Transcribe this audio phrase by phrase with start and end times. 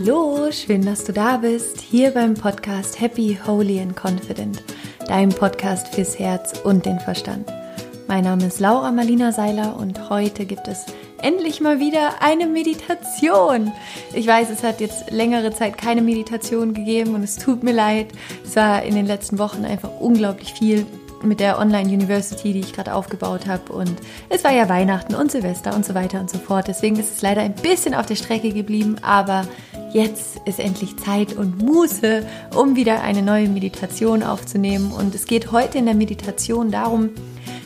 [0.00, 4.62] Hallo, schön, dass du da bist, hier beim Podcast Happy, Holy and Confident,
[5.08, 7.52] deinem Podcast fürs Herz und den Verstand.
[8.06, 10.86] Mein Name ist Laura Marlina Seiler und heute gibt es
[11.20, 13.72] endlich mal wieder eine Meditation.
[14.14, 18.06] Ich weiß, es hat jetzt längere Zeit keine Meditation gegeben und es tut mir leid.
[18.44, 20.86] Es war in den letzten Wochen einfach unglaublich viel
[21.22, 23.72] mit der Online-University, die ich gerade aufgebaut habe.
[23.72, 23.94] Und
[24.28, 26.68] es war ja Weihnachten und Silvester und so weiter und so fort.
[26.68, 28.96] Deswegen ist es leider ein bisschen auf der Strecke geblieben.
[29.02, 29.46] Aber
[29.92, 34.92] jetzt ist endlich Zeit und Muße, um wieder eine neue Meditation aufzunehmen.
[34.92, 37.10] Und es geht heute in der Meditation darum,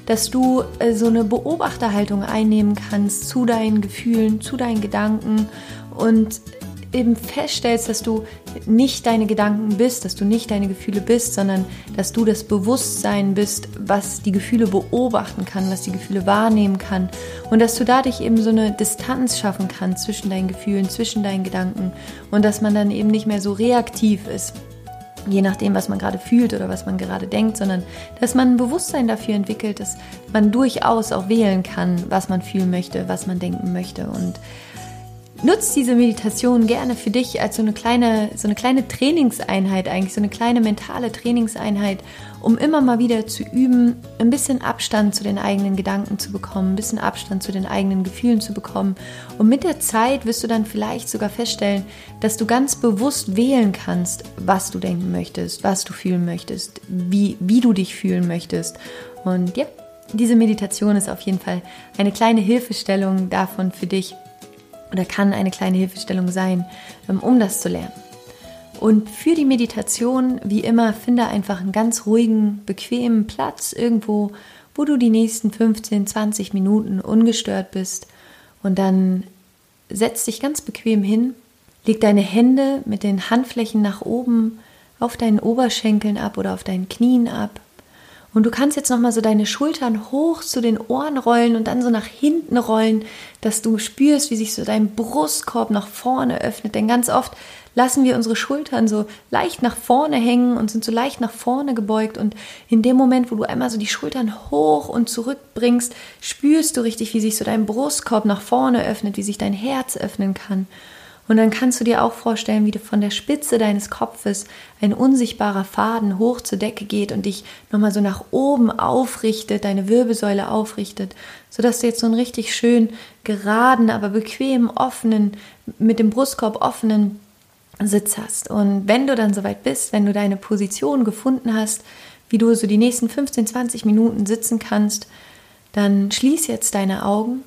[0.07, 5.48] dass du äh, so eine Beobachterhaltung einnehmen kannst zu deinen Gefühlen, zu deinen Gedanken
[5.96, 6.41] und
[6.92, 8.24] eben feststellst, dass du
[8.66, 11.65] nicht deine Gedanken bist, dass du nicht deine Gefühle bist, sondern
[11.96, 17.09] dass du das Bewusstsein bist, was die Gefühle beobachten kann, was die Gefühle wahrnehmen kann.
[17.51, 21.45] Und dass du dadurch eben so eine Distanz schaffen kannst zwischen deinen Gefühlen, zwischen deinen
[21.45, 21.93] Gedanken
[22.30, 24.54] und dass man dann eben nicht mehr so reaktiv ist
[25.29, 27.82] je nachdem, was man gerade fühlt oder was man gerade denkt, sondern
[28.21, 29.96] dass man ein Bewusstsein dafür entwickelt, dass
[30.32, 34.06] man durchaus auch wählen kann, was man fühlen möchte, was man denken möchte.
[34.06, 34.34] Und
[35.43, 40.15] nutzt diese Meditation gerne für dich als so eine kleine, so eine kleine Trainingseinheit, eigentlich
[40.15, 41.99] so eine kleine mentale Trainingseinheit,
[42.40, 46.73] um immer mal wieder zu üben, ein bisschen Abstand zu den eigenen Gedanken zu bekommen,
[46.73, 48.95] ein bisschen Abstand zu den eigenen Gefühlen zu bekommen.
[49.38, 51.84] Und mit der Zeit wirst du dann vielleicht sogar feststellen,
[52.21, 57.37] dass du ganz bewusst wählen kannst, was du denken möchtest, was du fühlen möchtest, wie,
[57.40, 58.79] wie du dich fühlen möchtest.
[59.24, 59.66] Und ja,
[60.12, 61.62] diese Meditation ist auf jeden Fall
[61.96, 64.15] eine kleine Hilfestellung davon für dich,
[64.93, 66.65] oder kann eine kleine Hilfestellung sein,
[67.09, 67.93] ähm, um das zu lernen.
[68.81, 74.32] Und für die Meditation, wie immer, finde einfach einen ganz ruhigen, bequemen Platz irgendwo,
[74.75, 78.09] wo du die nächsten 15, 20 Minuten ungestört bist.
[78.62, 79.25] Und dann
[79.88, 81.34] setz dich ganz bequem hin,
[81.87, 84.59] leg deine Hände mit den Handflächen nach oben
[84.99, 87.61] auf deinen Oberschenkeln ab oder auf deinen Knien ab
[88.34, 91.82] und du kannst jetzt nochmal so deine Schultern hoch zu den Ohren rollen und dann
[91.82, 93.04] so nach hinten rollen,
[93.43, 96.75] dass du spürst, wie sich so dein Brustkorb nach vorne öffnet.
[96.75, 97.32] Denn ganz oft
[97.75, 101.75] lassen wir unsere Schultern so leicht nach vorne hängen und sind so leicht nach vorne
[101.75, 102.16] gebeugt.
[102.16, 102.34] Und
[102.69, 106.81] in dem Moment, wo du einmal so die Schultern hoch und zurück bringst, spürst du
[106.81, 110.66] richtig, wie sich so dein Brustkorb nach vorne öffnet, wie sich dein Herz öffnen kann.
[111.28, 114.44] Und dann kannst du dir auch vorstellen, wie du von der Spitze deines Kopfes
[114.81, 119.88] ein unsichtbarer Faden hoch zur Decke geht und dich nochmal so nach oben aufrichtet, deine
[119.88, 121.15] Wirbelsäule aufrichtet,
[121.49, 122.91] sodass du jetzt so einen richtig schön
[123.22, 125.37] geraden, aber bequem offenen,
[125.78, 127.21] mit dem Brustkorb offenen
[127.82, 128.50] Sitz hast.
[128.50, 131.82] Und wenn du dann soweit bist, wenn du deine Position gefunden hast,
[132.28, 135.06] wie du so die nächsten 15, 20 Minuten sitzen kannst,
[135.72, 137.43] dann schließ jetzt deine Augen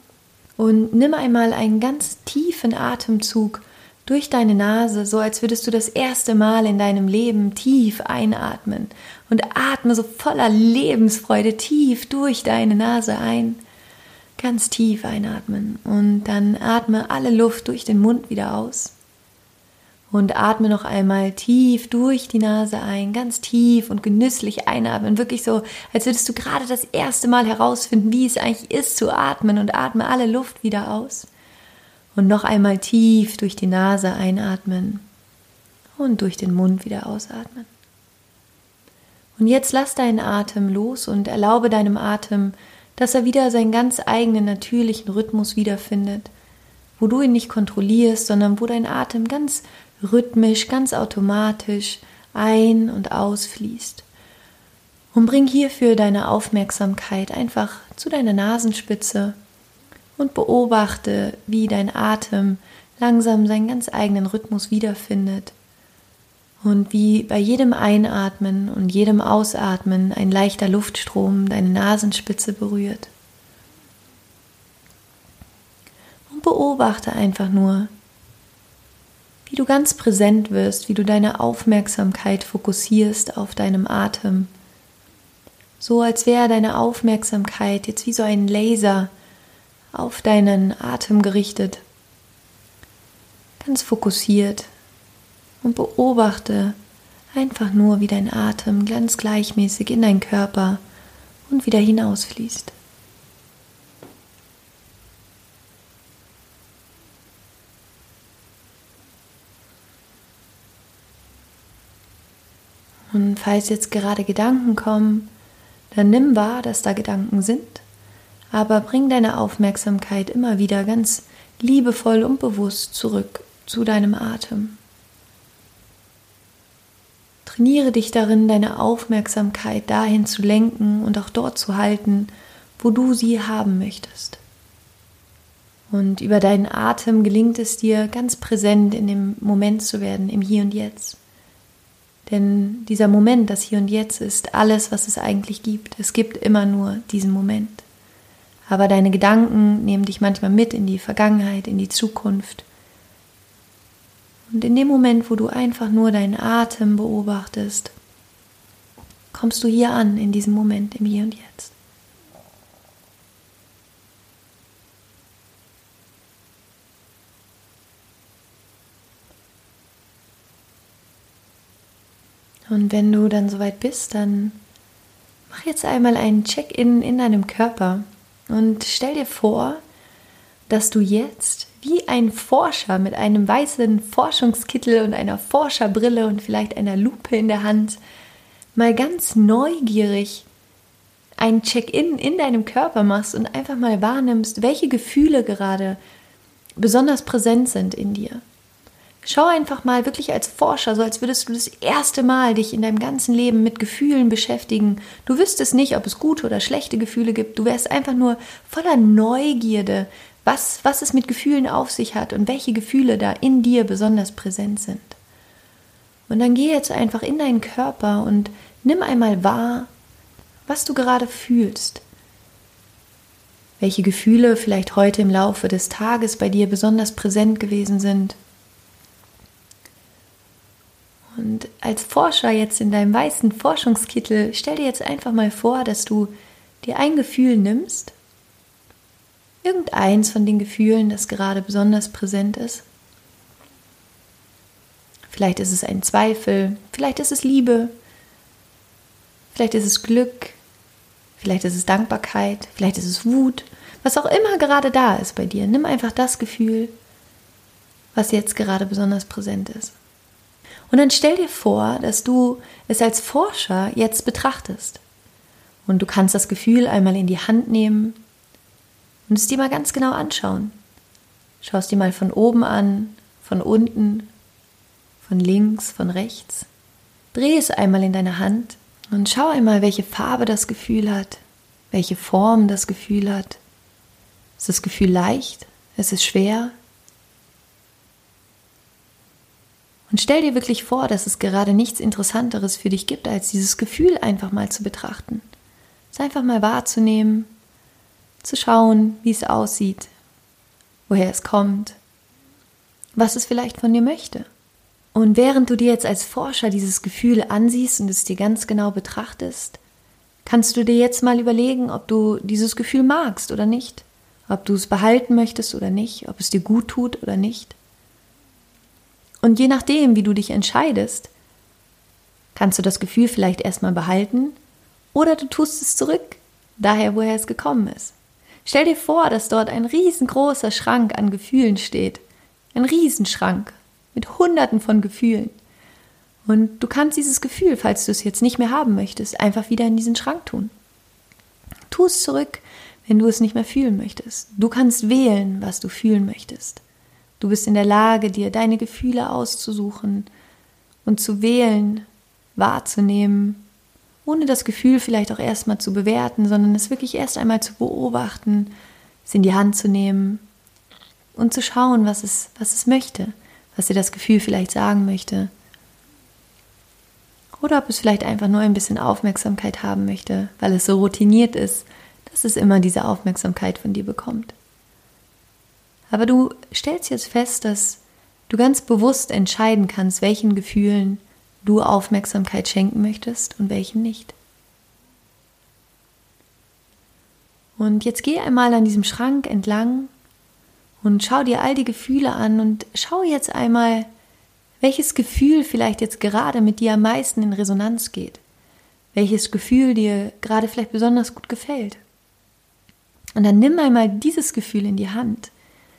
[0.57, 3.61] und nimm einmal einen ganz tiefen Atemzug
[4.05, 8.87] durch deine Nase, so als würdest du das erste Mal in deinem Leben tief einatmen.
[9.29, 13.55] Und atme so voller Lebensfreude tief durch deine Nase ein.
[14.37, 15.79] Ganz tief einatmen.
[15.83, 18.91] Und dann atme alle Luft durch den Mund wieder aus.
[20.11, 25.17] Und atme noch einmal tief durch die Nase ein, ganz tief und genüsslich einatmen.
[25.17, 29.11] Wirklich so, als würdest du gerade das erste Mal herausfinden, wie es eigentlich ist zu
[29.11, 31.27] atmen und atme alle Luft wieder aus.
[32.15, 35.01] Und noch einmal tief durch die Nase einatmen
[35.97, 37.65] und durch den Mund wieder ausatmen.
[39.37, 42.53] Und jetzt lass deinen Atem los und erlaube deinem Atem,
[42.95, 46.29] dass er wieder seinen ganz eigenen natürlichen Rhythmus wiederfindet,
[46.99, 49.63] wo du ihn nicht kontrollierst, sondern wo dein Atem ganz
[50.03, 51.99] rhythmisch, ganz automatisch
[52.33, 54.03] ein- und ausfließt.
[55.13, 59.33] Und bring hierfür deine Aufmerksamkeit einfach zu deiner Nasenspitze
[60.17, 62.57] und beobachte, wie dein Atem
[62.99, 65.53] langsam seinen ganz eigenen Rhythmus wiederfindet
[66.65, 73.07] und wie bei jedem Einatmen und jedem Ausatmen ein leichter Luftstrom deine Nasenspitze berührt.
[76.31, 77.87] Und beobachte einfach nur,
[79.55, 84.49] wie du ganz präsent wirst, wie du deine Aufmerksamkeit fokussierst auf deinem Atem.
[85.79, 89.07] So als wäre deine Aufmerksamkeit jetzt wie so ein Laser
[89.93, 91.79] auf deinen Atem gerichtet.
[93.65, 94.65] Ganz fokussiert
[95.63, 96.73] und beobachte
[97.33, 100.79] einfach nur, wie dein Atem ganz gleichmäßig in deinen Körper
[101.49, 102.73] und wieder hinausfließt.
[113.15, 115.29] Und falls jetzt gerade Gedanken kommen,
[115.95, 117.79] dann nimm wahr, dass da Gedanken sind,
[118.51, 121.23] aber bring deine Aufmerksamkeit immer wieder ganz
[121.61, 124.77] liebevoll und bewusst zurück zu deinem Atem.
[127.45, 132.27] Trainiere dich darin, deine Aufmerksamkeit dahin zu lenken und auch dort zu halten,
[132.79, 134.39] wo du sie haben möchtest.
[135.89, 140.41] Und über deinen Atem gelingt es dir, ganz präsent in dem Moment zu werden, im
[140.41, 141.15] Hier und Jetzt.
[142.31, 145.99] Denn dieser Moment, das Hier und Jetzt, ist alles, was es eigentlich gibt.
[145.99, 147.83] Es gibt immer nur diesen Moment.
[148.67, 152.63] Aber deine Gedanken nehmen dich manchmal mit in die Vergangenheit, in die Zukunft.
[154.51, 157.91] Und in dem Moment, wo du einfach nur deinen Atem beobachtest,
[159.33, 161.74] kommst du hier an, in diesem Moment, im Hier und Jetzt.
[172.75, 174.51] Und wenn du dann soweit bist, dann
[175.49, 178.03] mach jetzt einmal einen Check-in in deinem Körper
[178.49, 179.77] und stell dir vor,
[180.67, 186.75] dass du jetzt wie ein Forscher mit einem weißen Forschungskittel und einer Forscherbrille und vielleicht
[186.75, 187.97] einer Lupe in der Hand
[188.75, 190.43] mal ganz neugierig
[191.37, 195.95] ein Check-in in deinem Körper machst und einfach mal wahrnimmst, welche Gefühle gerade
[196.75, 198.41] besonders präsent sind in dir.
[199.27, 202.83] Schau einfach mal wirklich als Forscher, so als würdest du das erste Mal dich in
[202.83, 205.01] deinem ganzen Leben mit Gefühlen beschäftigen.
[205.25, 207.57] Du wüsstest nicht, ob es gute oder schlechte Gefühle gibt.
[207.57, 208.37] Du wärst einfach nur
[208.69, 210.05] voller Neugierde,
[210.43, 214.31] was, was es mit Gefühlen auf sich hat und welche Gefühle da in dir besonders
[214.31, 215.01] präsent sind.
[216.29, 218.51] Und dann geh jetzt einfach in deinen Körper und
[218.83, 219.87] nimm einmal wahr,
[220.67, 222.01] was du gerade fühlst.
[223.79, 228.35] Welche Gefühle vielleicht heute im Laufe des Tages bei dir besonders präsent gewesen sind
[231.37, 236.03] und als Forscher jetzt in deinem weißen Forschungskittel, stell dir jetzt einfach mal vor, dass
[236.03, 236.27] du
[236.83, 238.11] dir ein Gefühl nimmst,
[239.63, 242.83] irgendeins von den Gefühlen, das gerade besonders präsent ist.
[245.29, 247.89] Vielleicht ist es ein Zweifel, vielleicht ist es Liebe,
[249.53, 250.51] vielleicht ist es Glück,
[251.37, 253.63] vielleicht ist es Dankbarkeit, vielleicht ist es Wut,
[254.01, 255.67] was auch immer gerade da ist bei dir.
[255.67, 256.89] Nimm einfach das Gefühl,
[258.15, 259.91] was jetzt gerade besonders präsent ist.
[260.91, 264.99] Und dann stell dir vor, dass du es als Forscher jetzt betrachtest.
[265.87, 268.13] Und du kannst das Gefühl einmal in die Hand nehmen
[269.29, 270.71] und es dir mal ganz genau anschauen.
[271.61, 274.27] Schau es dir mal von oben an, von unten,
[275.27, 276.65] von links, von rechts.
[277.33, 278.77] Dreh es einmal in deine Hand
[279.11, 281.39] und schau einmal, welche Farbe das Gefühl hat,
[281.91, 283.57] welche Form das Gefühl hat.
[284.57, 285.65] Ist das Gefühl leicht?
[285.97, 286.71] Ist es schwer?
[290.15, 293.75] Und stell dir wirklich vor, dass es gerade nichts Interessanteres für dich gibt, als dieses
[293.75, 295.41] Gefühl einfach mal zu betrachten.
[296.09, 297.43] Es einfach mal wahrzunehmen,
[298.41, 300.07] zu schauen, wie es aussieht,
[301.09, 301.95] woher es kommt,
[303.15, 304.45] was es vielleicht von dir möchte.
[305.11, 308.91] Und während du dir jetzt als Forscher dieses Gefühl ansiehst und es dir ganz genau
[308.91, 309.79] betrachtest,
[310.45, 314.05] kannst du dir jetzt mal überlegen, ob du dieses Gefühl magst oder nicht,
[314.47, 317.75] ob du es behalten möchtest oder nicht, ob es dir gut tut oder nicht.
[319.45, 321.29] Und je nachdem, wie du dich entscheidest,
[322.55, 324.53] kannst du das Gefühl vielleicht erstmal behalten
[325.13, 326.37] oder du tust es zurück,
[326.77, 328.13] daher woher es gekommen ist.
[328.65, 332.19] Stell dir vor, dass dort ein riesengroßer Schrank an Gefühlen steht.
[332.73, 333.71] Ein Riesenschrank
[334.15, 335.51] mit hunderten von Gefühlen.
[336.47, 339.85] Und du kannst dieses Gefühl, falls du es jetzt nicht mehr haben möchtest, einfach wieder
[339.85, 340.71] in diesen Schrank tun.
[341.91, 342.61] Tu es zurück,
[343.05, 344.47] wenn du es nicht mehr fühlen möchtest.
[344.57, 346.81] Du kannst wählen, was du fühlen möchtest.
[347.39, 350.25] Du bist in der Lage, dir deine Gefühle auszusuchen
[351.05, 352.05] und zu wählen,
[352.55, 353.63] wahrzunehmen,
[354.25, 358.71] ohne das Gefühl vielleicht auch erstmal zu bewerten, sondern es wirklich erst einmal zu beobachten,
[359.25, 360.39] es in die Hand zu nehmen
[361.35, 363.27] und zu schauen, was es, was es möchte,
[363.75, 365.49] was dir das Gefühl vielleicht sagen möchte.
[367.61, 371.55] Oder ob es vielleicht einfach nur ein bisschen Aufmerksamkeit haben möchte, weil es so routiniert
[371.55, 371.85] ist,
[372.31, 374.53] dass es immer diese Aufmerksamkeit von dir bekommt.
[376.15, 377.97] Aber du stellst jetzt fest, dass
[378.47, 381.17] du ganz bewusst entscheiden kannst, welchen Gefühlen
[381.65, 384.33] du Aufmerksamkeit schenken möchtest und welchen nicht.
[387.77, 390.07] Und jetzt geh einmal an diesem Schrank entlang
[391.03, 394.05] und schau dir all die Gefühle an und schau jetzt einmal,
[394.79, 398.39] welches Gefühl vielleicht jetzt gerade mit dir am meisten in Resonanz geht.
[399.15, 401.97] Welches Gefühl dir gerade vielleicht besonders gut gefällt.
[403.33, 405.51] Und dann nimm einmal dieses Gefühl in die Hand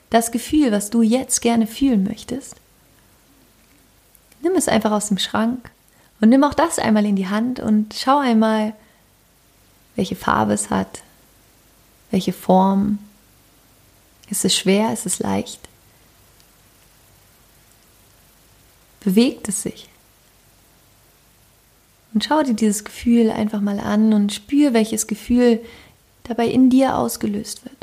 [0.09, 2.55] das Gefühl, was du jetzt gerne fühlen möchtest,
[4.41, 5.69] nimm es einfach aus dem Schrank
[6.21, 8.73] und nimm auch das einmal in die Hand und schau einmal,
[9.95, 11.01] welche Farbe es hat,
[12.11, 12.99] welche Form.
[14.29, 15.59] Ist es schwer, ist es leicht?
[19.01, 19.87] Bewegt es sich?
[22.13, 25.63] Und schau dir dieses Gefühl einfach mal an und spür, welches Gefühl
[26.23, 27.76] dabei in dir ausgelöst wird.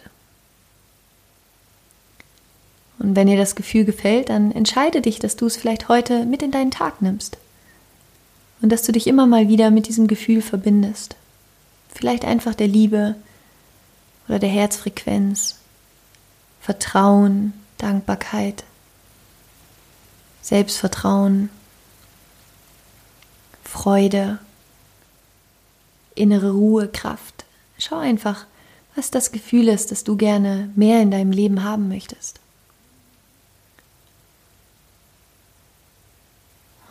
[3.04, 6.42] Und wenn dir das Gefühl gefällt, dann entscheide dich, dass du es vielleicht heute mit
[6.42, 7.36] in deinen Tag nimmst.
[8.62, 11.14] Und dass du dich immer mal wieder mit diesem Gefühl verbindest.
[11.94, 13.14] Vielleicht einfach der Liebe
[14.26, 15.58] oder der Herzfrequenz,
[16.62, 18.64] Vertrauen, Dankbarkeit,
[20.40, 21.50] Selbstvertrauen,
[23.64, 24.38] Freude,
[26.14, 27.44] innere Ruhe, Kraft.
[27.76, 28.46] Schau einfach,
[28.94, 32.40] was das Gefühl ist, das du gerne mehr in deinem Leben haben möchtest.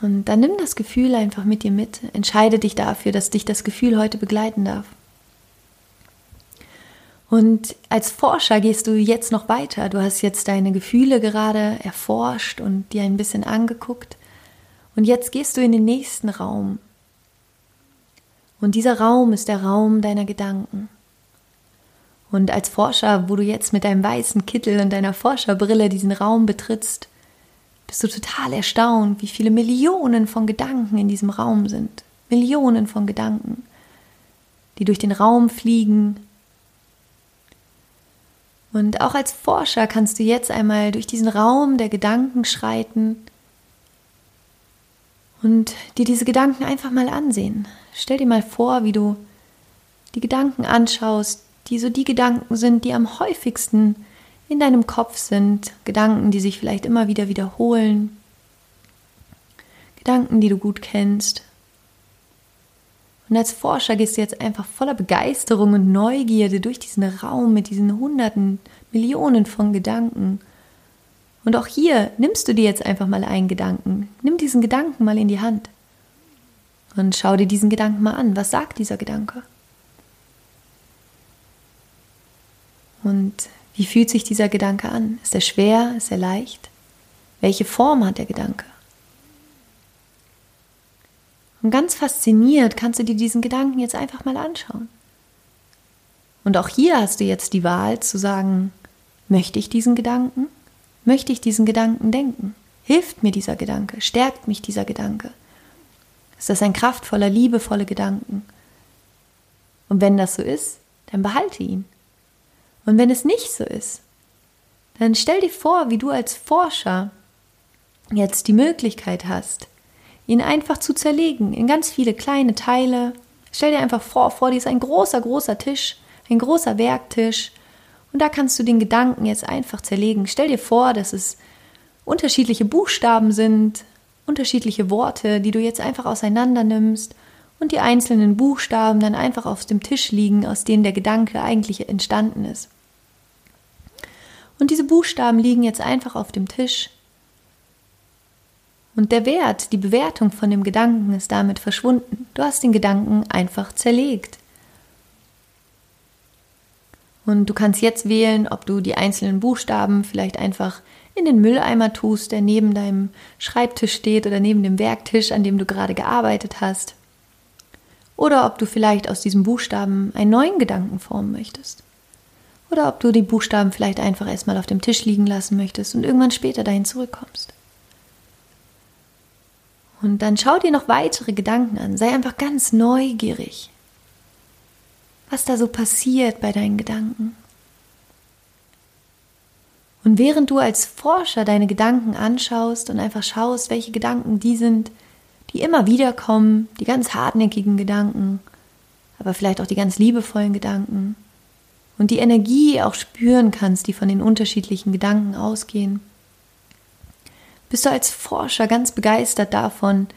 [0.03, 2.01] Und dann nimm das Gefühl einfach mit dir mit.
[2.11, 4.85] Entscheide dich dafür, dass dich das Gefühl heute begleiten darf.
[7.29, 9.87] Und als Forscher gehst du jetzt noch weiter.
[9.87, 14.17] Du hast jetzt deine Gefühle gerade erforscht und dir ein bisschen angeguckt.
[14.97, 16.79] Und jetzt gehst du in den nächsten Raum.
[18.59, 20.89] Und dieser Raum ist der Raum deiner Gedanken.
[22.29, 26.45] Und als Forscher, wo du jetzt mit deinem weißen Kittel und deiner Forscherbrille diesen Raum
[26.45, 27.07] betrittst,
[27.87, 32.03] bist du total erstaunt, wie viele Millionen von Gedanken in diesem Raum sind.
[32.29, 33.63] Millionen von Gedanken,
[34.79, 36.17] die durch den Raum fliegen.
[38.71, 43.17] Und auch als Forscher kannst du jetzt einmal durch diesen Raum der Gedanken schreiten
[45.43, 47.67] und dir diese Gedanken einfach mal ansehen.
[47.93, 49.15] Stell dir mal vor, wie du
[50.15, 53.95] die Gedanken anschaust, die so die Gedanken sind, die am häufigsten
[54.49, 58.17] in deinem Kopf sind, Gedanken, die sich vielleicht immer wieder wiederholen,
[59.97, 61.43] Gedanken, die du gut kennst.
[63.29, 67.69] Und als Forscher gehst du jetzt einfach voller Begeisterung und Neugierde durch diesen Raum mit
[67.69, 68.59] diesen hunderten,
[68.91, 70.39] Millionen von Gedanken.
[71.45, 74.09] Und auch hier nimmst du dir jetzt einfach mal einen Gedanken.
[74.21, 75.69] Nimm diesen Gedanken mal in die Hand.
[76.95, 78.35] Und schau dir diesen Gedanken mal an.
[78.35, 79.41] Was sagt dieser Gedanke?
[83.03, 85.19] Und wie fühlt sich dieser Gedanke an?
[85.23, 85.93] Ist er schwer?
[85.97, 86.69] Ist er leicht?
[87.41, 88.65] Welche Form hat der Gedanke?
[91.61, 94.89] Und ganz fasziniert kannst du dir diesen Gedanken jetzt einfach mal anschauen.
[96.43, 98.73] Und auch hier hast du jetzt die Wahl zu sagen,
[99.29, 100.47] möchte ich diesen Gedanken?
[101.05, 102.53] Möchte ich diesen Gedanken denken?
[102.83, 104.01] Hilft mir dieser Gedanke?
[104.01, 105.31] Stärkt mich dieser Gedanke?
[106.37, 108.45] Ist das ein kraftvoller, liebevoller Gedanken?
[109.87, 110.79] Und wenn das so ist,
[111.11, 111.85] dann behalte ihn.
[112.85, 114.01] Und wenn es nicht so ist,
[114.99, 117.11] dann stell dir vor, wie du als Forscher
[118.11, 119.67] jetzt die Möglichkeit hast,
[120.27, 123.13] ihn einfach zu zerlegen in ganz viele kleine Teile.
[123.51, 125.97] Stell dir einfach vor, vor dir ist ein großer, großer Tisch,
[126.29, 127.51] ein großer Werktisch.
[128.11, 130.27] Und da kannst du den Gedanken jetzt einfach zerlegen.
[130.27, 131.37] Stell dir vor, dass es
[132.05, 133.83] unterschiedliche Buchstaben sind,
[134.25, 137.15] unterschiedliche Worte, die du jetzt einfach auseinander nimmst
[137.63, 141.87] und die einzelnen Buchstaben dann einfach auf dem Tisch liegen, aus denen der Gedanke eigentlich
[141.87, 142.67] entstanden ist.
[144.59, 146.89] Und diese Buchstaben liegen jetzt einfach auf dem Tisch.
[148.97, 152.27] Und der Wert, die Bewertung von dem Gedanken ist damit verschwunden.
[152.33, 154.39] Du hast den Gedanken einfach zerlegt.
[157.25, 160.81] Und du kannst jetzt wählen, ob du die einzelnen Buchstaben vielleicht einfach
[161.15, 165.57] in den Mülleimer tust, der neben deinem Schreibtisch steht oder neben dem Werktisch, an dem
[165.57, 166.95] du gerade gearbeitet hast.
[168.15, 171.83] Oder ob du vielleicht aus diesem Buchstaben einen neuen Gedanken formen möchtest.
[172.69, 176.03] Oder ob du die Buchstaben vielleicht einfach erstmal auf dem Tisch liegen lassen möchtest und
[176.03, 177.53] irgendwann später dahin zurückkommst.
[180.01, 181.97] Und dann schau dir noch weitere Gedanken an.
[181.97, 183.69] Sei einfach ganz neugierig,
[185.29, 187.35] was da so passiert bei deinen Gedanken.
[190.03, 194.91] Und während du als Forscher deine Gedanken anschaust und einfach schaust, welche Gedanken die sind,
[195.53, 198.39] die immer wieder kommen, die ganz hartnäckigen Gedanken,
[199.19, 201.15] aber vielleicht auch die ganz liebevollen Gedanken.
[201.97, 205.99] Und die Energie auch spüren kannst, die von den unterschiedlichen Gedanken ausgehen,
[207.69, 210.07] bist du als Forscher ganz begeistert davon,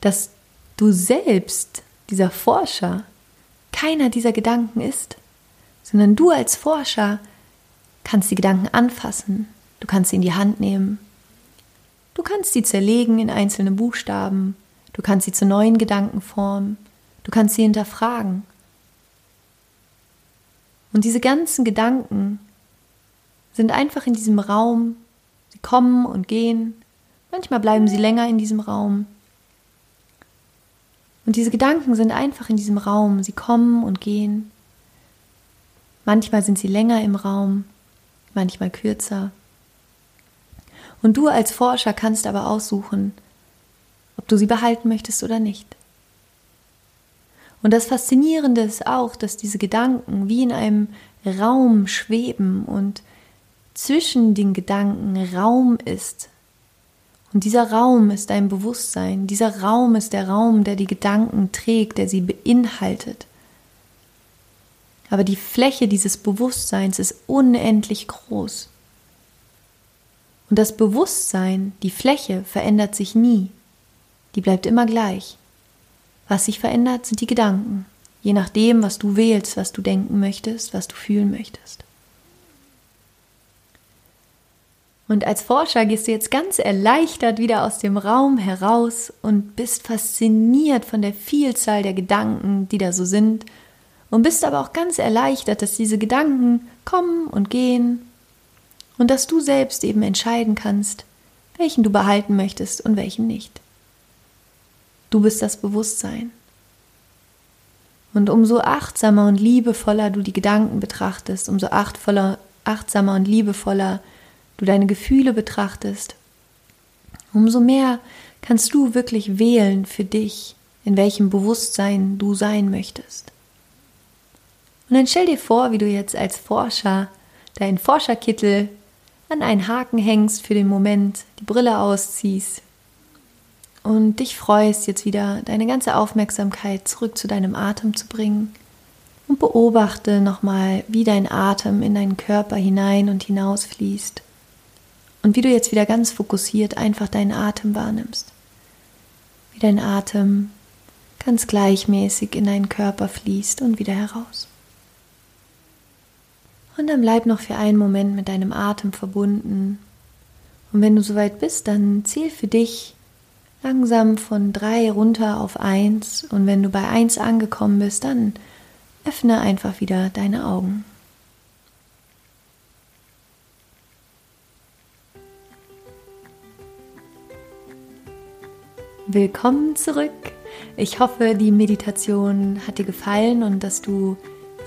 [0.00, 0.30] dass
[0.76, 3.04] du selbst, dieser Forscher,
[3.72, 5.16] keiner dieser Gedanken ist,
[5.82, 7.18] sondern du als Forscher
[8.04, 9.48] kannst die Gedanken anfassen,
[9.80, 10.98] du kannst sie in die Hand nehmen,
[12.18, 14.56] du kannst sie zerlegen in einzelne Buchstaben,
[14.92, 16.76] du kannst sie zu neuen Gedanken formen,
[17.22, 18.42] du kannst sie hinterfragen.
[20.92, 22.40] Und diese ganzen Gedanken
[23.52, 24.96] sind einfach in diesem Raum,
[25.50, 26.82] sie kommen und gehen,
[27.30, 29.06] manchmal bleiben sie länger in diesem Raum.
[31.24, 34.50] Und diese Gedanken sind einfach in diesem Raum, sie kommen und gehen.
[36.04, 37.64] Manchmal sind sie länger im Raum,
[38.34, 39.30] manchmal kürzer.
[41.02, 43.12] Und du als Forscher kannst aber aussuchen,
[44.16, 45.76] ob du sie behalten möchtest oder nicht.
[47.62, 50.88] Und das Faszinierende ist auch, dass diese Gedanken wie in einem
[51.26, 53.02] Raum schweben und
[53.74, 56.28] zwischen den Gedanken Raum ist.
[57.32, 59.26] Und dieser Raum ist dein Bewusstsein.
[59.26, 63.26] Dieser Raum ist der Raum, der die Gedanken trägt, der sie beinhaltet.
[65.10, 68.68] Aber die Fläche dieses Bewusstseins ist unendlich groß.
[70.50, 73.50] Und das Bewusstsein, die Fläche, verändert sich nie.
[74.34, 75.36] Die bleibt immer gleich.
[76.28, 77.86] Was sich verändert, sind die Gedanken,
[78.22, 81.84] je nachdem, was du wählst, was du denken möchtest, was du fühlen möchtest.
[85.08, 89.86] Und als Forscher gehst du jetzt ganz erleichtert wieder aus dem Raum heraus und bist
[89.86, 93.46] fasziniert von der Vielzahl der Gedanken, die da so sind,
[94.10, 98.07] und bist aber auch ganz erleichtert, dass diese Gedanken kommen und gehen
[98.98, 101.04] und dass du selbst eben entscheiden kannst,
[101.56, 103.60] welchen du behalten möchtest und welchen nicht.
[105.10, 106.30] Du bist das Bewusstsein.
[108.14, 114.00] Und umso achtsamer und liebevoller du die Gedanken betrachtest, umso achtvoller, achtsamer und liebevoller
[114.56, 116.14] du deine Gefühle betrachtest,
[117.32, 118.00] umso mehr
[118.42, 123.32] kannst du wirklich wählen für dich, in welchem Bewusstsein du sein möchtest.
[124.88, 127.08] Und dann stell dir vor, wie du jetzt als Forscher
[127.56, 128.70] deinen Forscherkittel
[129.28, 132.62] an einen Haken hängst für den Moment, die Brille ausziehst
[133.82, 138.54] und dich freust, jetzt wieder deine ganze Aufmerksamkeit zurück zu deinem Atem zu bringen
[139.28, 144.22] und beobachte nochmal, wie dein Atem in deinen Körper hinein und hinaus fließt
[145.22, 148.32] und wie du jetzt wieder ganz fokussiert einfach deinen Atem wahrnimmst.
[149.52, 150.50] Wie dein Atem
[151.24, 154.48] ganz gleichmäßig in deinen Körper fließt und wieder heraus.
[156.78, 159.80] Und dann bleib noch für einen Moment mit deinem Atem verbunden.
[160.72, 162.94] Und wenn du soweit bist, dann zähl für dich
[163.64, 166.22] langsam von drei runter auf eins.
[166.22, 168.32] Und wenn du bei eins angekommen bist, dann
[169.04, 170.84] öffne einfach wieder deine Augen.
[179.08, 180.12] Willkommen zurück.
[180.76, 184.16] Ich hoffe, die Meditation hat dir gefallen und dass du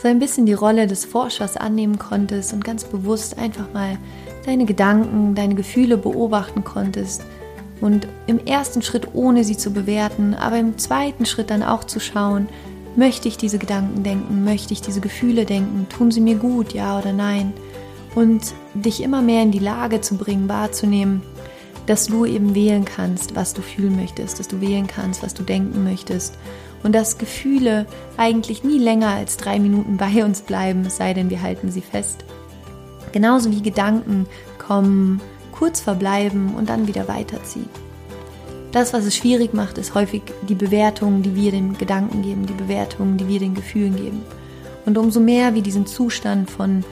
[0.01, 3.99] so ein bisschen die Rolle des Forschers annehmen konntest und ganz bewusst einfach mal
[4.45, 7.23] deine Gedanken, deine Gefühle beobachten konntest
[7.81, 11.99] und im ersten Schritt ohne sie zu bewerten, aber im zweiten Schritt dann auch zu
[11.99, 12.47] schauen,
[12.95, 16.97] möchte ich diese Gedanken denken, möchte ich diese Gefühle denken, tun sie mir gut, ja
[16.97, 17.53] oder nein?
[18.15, 21.21] Und dich immer mehr in die Lage zu bringen, wahrzunehmen,
[21.91, 25.43] dass du eben wählen kannst, was du fühlen möchtest, dass du wählen kannst, was du
[25.43, 26.37] denken möchtest
[26.83, 31.29] und dass Gefühle eigentlich nie länger als drei Minuten bei uns bleiben, es sei denn,
[31.29, 32.23] wir halten sie fest.
[33.11, 34.25] Genauso wie Gedanken
[34.57, 35.19] kommen,
[35.51, 37.67] kurz verbleiben und dann wieder weiterziehen.
[38.71, 42.53] Das, was es schwierig macht, ist häufig die Bewertung, die wir den Gedanken geben, die
[42.53, 44.21] Bewertung, die wir den Gefühlen geben.
[44.85, 46.85] Und umso mehr wir diesen Zustand von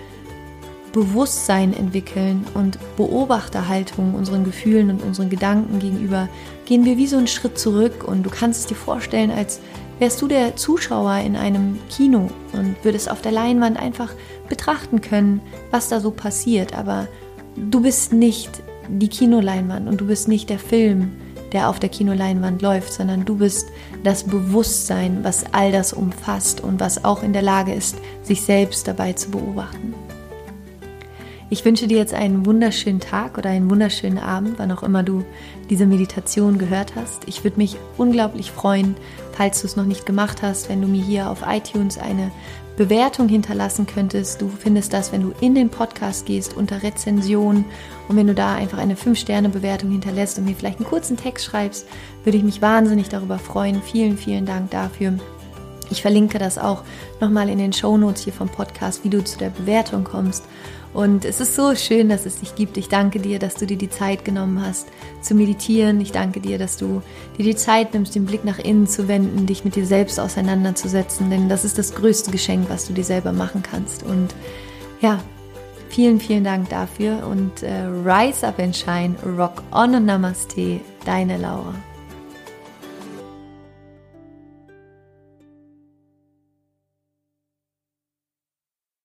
[0.91, 6.27] Bewusstsein entwickeln und Beobachterhaltung unseren Gefühlen und unseren Gedanken gegenüber,
[6.65, 9.59] gehen wir wie so einen Schritt zurück und du kannst es dir vorstellen, als
[9.99, 14.13] wärst du der Zuschauer in einem Kino und würdest auf der Leinwand einfach
[14.47, 17.07] betrachten können, was da so passiert, aber
[17.55, 21.11] du bist nicht die Kinoleinwand und du bist nicht der Film,
[21.51, 23.67] der auf der Kinoleinwand läuft, sondern du bist
[24.03, 28.87] das Bewusstsein, was all das umfasst und was auch in der Lage ist, sich selbst
[28.87, 29.93] dabei zu beobachten.
[31.51, 35.25] Ich wünsche dir jetzt einen wunderschönen Tag oder einen wunderschönen Abend, wann auch immer du
[35.71, 37.27] diese Meditation gehört hast.
[37.27, 38.95] Ich würde mich unglaublich freuen,
[39.31, 42.29] falls du es noch nicht gemacht hast, wenn du mir hier auf iTunes eine
[42.77, 44.41] Bewertung hinterlassen könntest.
[44.41, 47.65] Du findest das, wenn du in den Podcast gehst, unter Rezension.
[48.07, 51.87] Und wenn du da einfach eine 5-Sterne-Bewertung hinterlässt und mir vielleicht einen kurzen Text schreibst,
[52.23, 53.81] würde ich mich wahnsinnig darüber freuen.
[53.81, 55.15] Vielen, vielen Dank dafür.
[55.89, 56.83] Ich verlinke das auch
[57.19, 60.45] nochmal in den Show Notes hier vom Podcast, wie du zu der Bewertung kommst.
[60.93, 62.77] Und es ist so schön, dass es dich gibt.
[62.77, 64.87] Ich danke dir, dass du dir die Zeit genommen hast
[65.21, 66.01] zu meditieren.
[66.01, 67.01] Ich danke dir, dass du
[67.37, 71.29] dir die Zeit nimmst, den Blick nach innen zu wenden, dich mit dir selbst auseinanderzusetzen.
[71.29, 74.03] Denn das ist das größte Geschenk, was du dir selber machen kannst.
[74.03, 74.33] Und
[74.99, 75.19] ja,
[75.89, 77.27] vielen, vielen Dank dafür.
[77.27, 81.75] Und äh, Rise Up and Shine, Rock On und Namaste, deine Laura.